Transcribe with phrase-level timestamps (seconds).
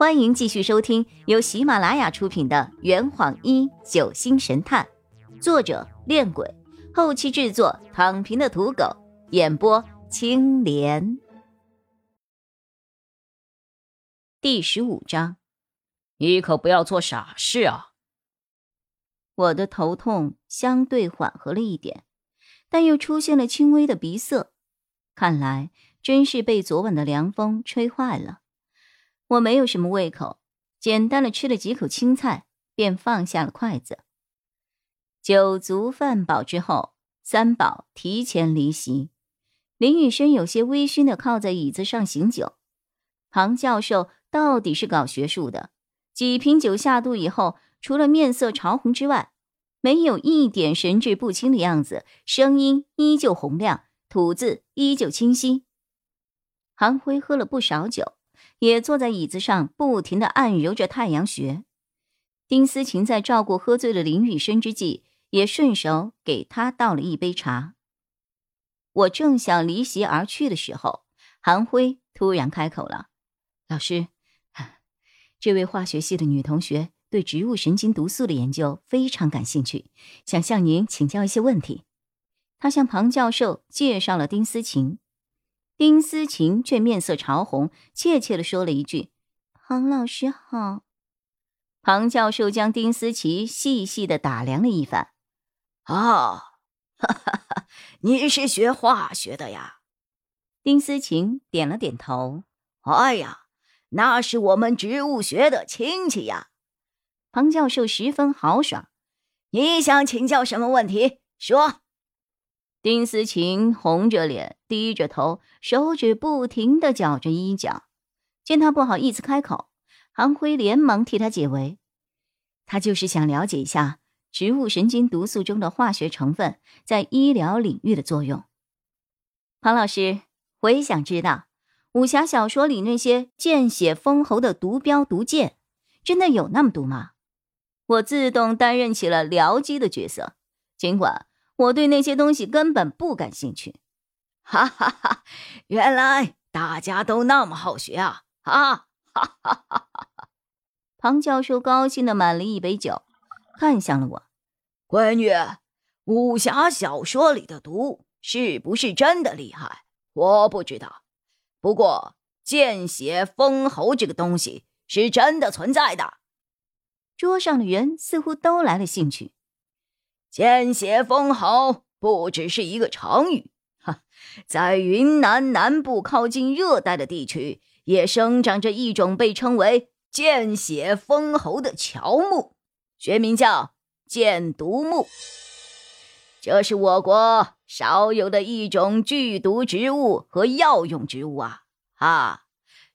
[0.00, 4.88] 欢迎继续收听由喜马拉雅出品的《圆谎一九星神探》，
[5.42, 6.54] 作者：恋鬼，
[6.94, 8.96] 后期制作：躺平的土狗，
[9.32, 11.18] 演播：青莲。
[14.40, 15.36] 第十五章，
[16.16, 17.88] 你可不要做傻事啊！
[19.34, 22.04] 我的头痛相对缓和了一点，
[22.70, 24.50] 但又出现了轻微的鼻塞，
[25.14, 25.70] 看来
[26.02, 28.39] 真是被昨晚的凉风吹坏了。
[29.30, 30.40] 我没有什么胃口，
[30.80, 34.00] 简单的吃了几口青菜，便放下了筷子。
[35.22, 39.10] 酒足饭饱之后，三宝提前离席。
[39.78, 42.54] 林雨生有些微醺的靠在椅子上醒酒。
[43.30, 45.70] 庞教授到底是搞学术的，
[46.12, 49.30] 几瓶酒下肚以后，除了面色潮红之外，
[49.80, 55.64] 没有一点神志不清的样子，声音依旧洪亮，吐字依旧清晰。
[56.74, 58.14] 韩辉喝了不少酒。
[58.60, 61.64] 也坐在椅子上，不停的按揉着太阳穴。
[62.46, 67.74] 丁思琴在照顾喝醉了林雨生之际，也顺手给他倒了一杯茶。
[68.92, 71.04] 我正想离席而去的时候，
[71.40, 73.06] 韩辉突然开口了
[73.68, 74.08] ：“老师，
[75.38, 79.86] 这位化学系的女同学对植物神经毒素的研究非常感兴趣，
[80.26, 81.84] 想向您请教一些问题。”
[82.58, 84.98] 他向庞教授介绍了丁思琴。
[85.80, 89.08] 丁思琴却面色潮红，怯怯的说了一句
[89.66, 90.82] ：“庞老师好。”
[91.80, 95.12] 庞教授将丁思琪细细的打量了一番。
[95.84, 96.58] “啊，
[96.98, 97.66] 哈哈哈，
[98.00, 99.76] 你是学化学的呀？”
[100.62, 102.44] 丁思琴点了点头。
[102.84, 103.44] “哎呀，
[103.88, 106.48] 那是我们植物学的亲戚呀。”
[107.32, 108.90] 庞教授十分豪爽。
[109.52, 111.20] “你想请教什么问题？
[111.38, 111.80] 说。”
[112.82, 117.84] 丁思琴红着脸，低着头，手指不停的搅着衣角。
[118.42, 119.68] 见他不好意思开口，
[120.12, 121.78] 韩辉连忙替他解围。
[122.64, 123.98] 他就是想了解一下
[124.32, 128.44] 植物神经毒素中的化学成分在医疗领域的作用。
[129.60, 130.20] 庞老师，
[130.60, 131.48] 我也想知道，
[131.92, 135.56] 武侠小说里那些见血封喉的毒镖毒箭，
[136.02, 137.10] 真的有那么毒吗？
[137.86, 140.34] 我自动担任起了僚机的角色，
[140.78, 141.26] 尽管。
[141.60, 143.80] 我对那些东西根本不感兴趣，
[144.42, 145.24] 哈哈哈！
[145.66, 148.22] 原来大家都那么好学啊！
[148.42, 150.28] 啊哈哈哈哈！
[150.96, 153.02] 庞教授高兴的满了一杯酒，
[153.58, 154.22] 看向了我
[154.88, 155.30] ：“闺女，
[156.04, 159.84] 武侠小说里的毒是不是真的厉害？
[160.14, 161.02] 我不知道，
[161.60, 166.14] 不过见血封喉这个东西是真的存在的。”
[167.18, 169.34] 桌上的人似乎都来了兴趣。
[170.30, 173.50] 见血封喉不只是一个成语，
[173.82, 174.02] 哈，
[174.46, 182.54] 在云南南部靠近热带的地区，也生长着一种被称为“见血封喉”的乔木，
[182.96, 183.74] 学名叫
[184.06, 185.08] 箭毒木。
[186.40, 191.62] 这是我国少有的一种剧毒植物和药用植物啊！
[191.94, 192.44] 哈，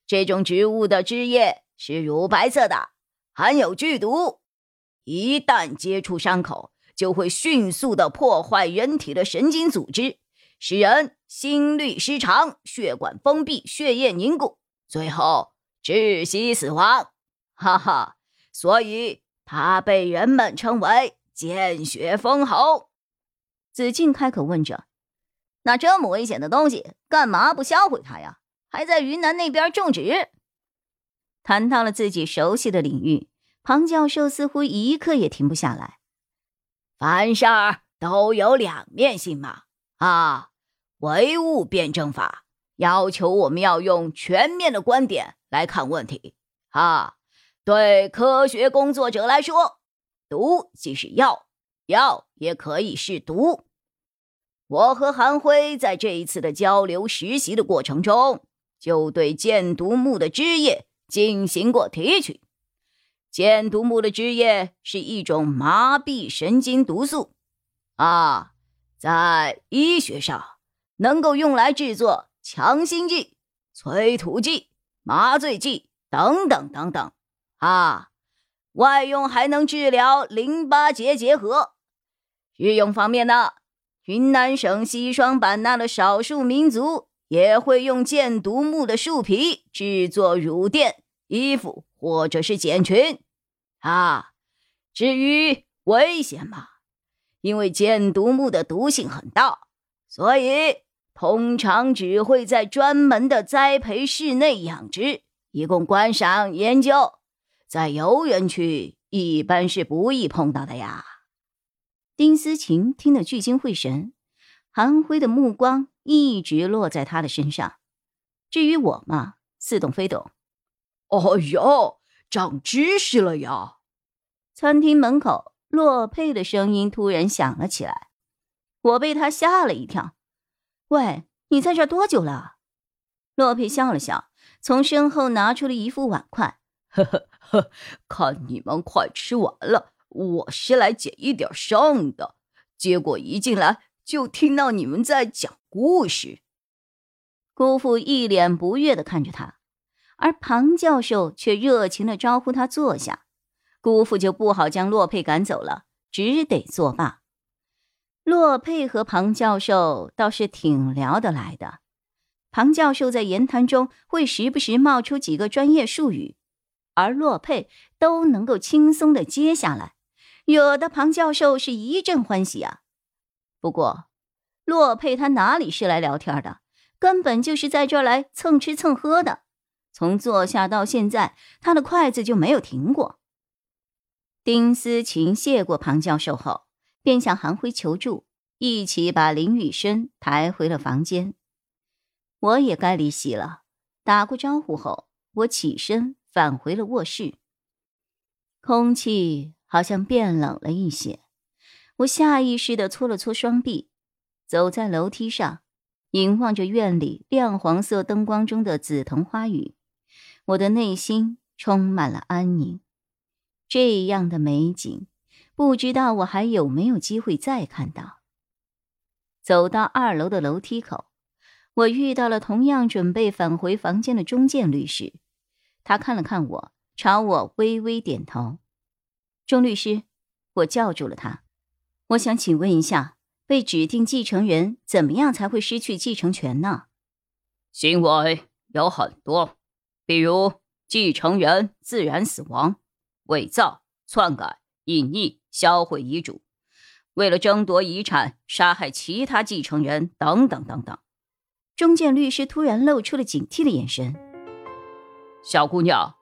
[0.07, 2.91] 这种植物的汁液是乳白色的，
[3.33, 4.39] 含有剧毒，
[5.03, 6.71] 一旦接触伤口。
[6.95, 10.17] 就会迅速的破坏人体的神经组织，
[10.59, 14.57] 使人心律失常、血管封闭、血液凝固，
[14.87, 17.09] 最后窒息死亡。
[17.53, 18.15] 哈哈，
[18.51, 22.89] 所以它被人们称为“见血封喉”。
[23.71, 24.85] 子敬开口问着
[25.63, 28.39] ：“那这么危险的东西，干嘛不销毁它呀？
[28.69, 30.29] 还在云南那边种植？”
[31.43, 33.29] 谈到了自己熟悉的领域，
[33.61, 35.99] 庞教授似乎一刻也停不下来。
[37.07, 39.65] 凡事儿都有两面性嘛，
[39.97, 40.49] 啊，
[40.97, 42.45] 唯物辩证法
[42.77, 46.33] 要求我们要用全面的观点来看问题，
[46.69, 47.13] 啊，
[47.63, 49.77] 对科学工作者来说，
[50.27, 51.45] 毒即是药，
[51.85, 53.65] 药也可以是毒。
[54.65, 58.43] 我和韩辉在这一次的交流实习的过程中，
[58.79, 62.41] 就对箭毒木的枝叶进行过提取。
[63.35, 67.31] 箭毒木的汁液是一种麻痹神经毒素，
[67.97, 68.53] 啊，
[68.97, 70.41] 在医学上
[70.95, 73.33] 能够用来制作强心剂、
[73.73, 74.69] 催吐剂、
[75.03, 77.11] 麻醉剂等等等等，
[77.57, 78.07] 啊，
[78.71, 81.73] 外用还能治疗淋巴结结核。
[82.55, 83.51] 日用方面呢，
[84.05, 93.19] 云南省西双版纳的少数民族也会用箭毒木的树皮制作乳垫、衣服或者是茧裙。
[93.85, 94.31] 啊，
[94.95, 96.69] 至于危险嘛，
[97.41, 99.59] 因为箭毒木的毒性很大，
[100.07, 100.77] 所以
[101.13, 105.21] 通常只会在专门的栽培室内养殖，
[105.51, 107.19] 以供观赏研究，
[107.67, 111.05] 在游园区一般是不易碰到的呀。
[112.17, 114.13] 丁思琴听得聚精会神，
[114.71, 117.75] 韩辉的目光一直落在他的身上。
[118.49, 120.31] 至于我嘛，似懂非懂。
[121.09, 121.99] 哦哟，
[122.31, 123.74] 长知识了呀！
[124.57, 128.07] 餐厅门口，洛佩的声音突然响了起来，
[128.79, 130.15] 我被他吓了一跳。
[130.87, 132.53] 喂，你在这多久了？
[133.35, 134.29] 洛佩笑了笑，
[134.61, 136.57] 从身后拿出了一副碗筷。
[136.87, 137.69] 呵呵呵，
[138.07, 142.35] 看你们快吃完了，我是来捡一点剩的。
[142.77, 146.39] 结果一进来就听到你们在讲故事。
[147.53, 149.57] 姑父一脸不悦的看着他，
[150.15, 153.24] 而庞教授却热情的招呼他坐下。
[153.85, 157.19] 姑父就不好将洛佩赶走了，只得作罢。
[158.23, 161.81] 洛佩和庞教授倒是挺聊得来的。
[162.49, 166.35] 庞教授在言谈中会时不时冒出几个专业术语，
[166.95, 169.93] 而洛佩都能够轻松的接下来，
[170.45, 172.79] 惹得庞教授是一阵欢喜啊。
[173.61, 174.05] 不过，
[174.63, 176.61] 洛佩他哪里是来聊天的，
[176.97, 179.41] 根本就是在这儿来蹭吃蹭喝的。
[179.93, 183.19] 从坐下到现在，他的筷子就没有停过。
[184.45, 186.65] 丁思琴谢过庞教授后，
[187.01, 188.27] 便向韩辉求助，
[188.59, 191.33] 一起把林雨生抬回了房间。
[192.39, 193.63] 我也该离席了，
[194.03, 197.33] 打过招呼后，我起身返回了卧室。
[198.61, 201.21] 空气好像变冷了一些，
[201.95, 203.89] 我下意识的搓了搓双臂，
[204.45, 205.61] 走在楼梯上，
[206.11, 209.73] 凝望着院里亮黄色灯光中的紫藤花雨，
[210.45, 212.79] 我的内心充满了安宁。
[213.75, 215.05] 这样的美景，
[215.53, 218.21] 不知道我还有没有机会再看到。
[219.41, 221.07] 走到二楼的楼梯口，
[221.73, 225.15] 我遇到了同样准备返回房间的中建律师。
[225.83, 228.59] 他看了看我，朝我微微点头。
[229.45, 230.03] 钟律师，
[230.53, 231.43] 我叫住了他。
[232.07, 236.83] 我想请问一下，被指定继承人怎么样才会失去继承权呢？
[237.73, 239.57] 行为有很多，
[240.05, 242.79] 比如继承人自然死亡。
[243.25, 246.43] 伪造、篡改、隐匿、销毁遗嘱，
[247.13, 250.97] 为了争夺遗产杀害其他继承人，等等等等。
[251.75, 254.15] 中建律师突然露出了警惕的眼神。
[255.43, 256.17] 小姑娘，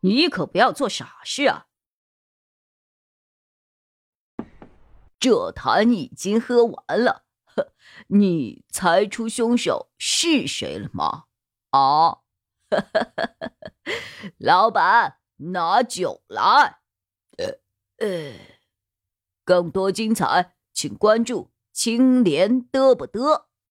[0.00, 1.66] 你可不要做傻事啊！
[5.18, 7.72] 这坛已经喝完了，呵，
[8.08, 11.24] 你猜出凶手是谁了吗？
[11.70, 12.22] 啊，
[14.38, 15.21] 老板。
[15.50, 16.80] 拿酒来，
[17.38, 17.58] 呃
[17.98, 18.34] 呃，
[19.44, 23.46] 更多精彩，请关注青莲嘚不嘚。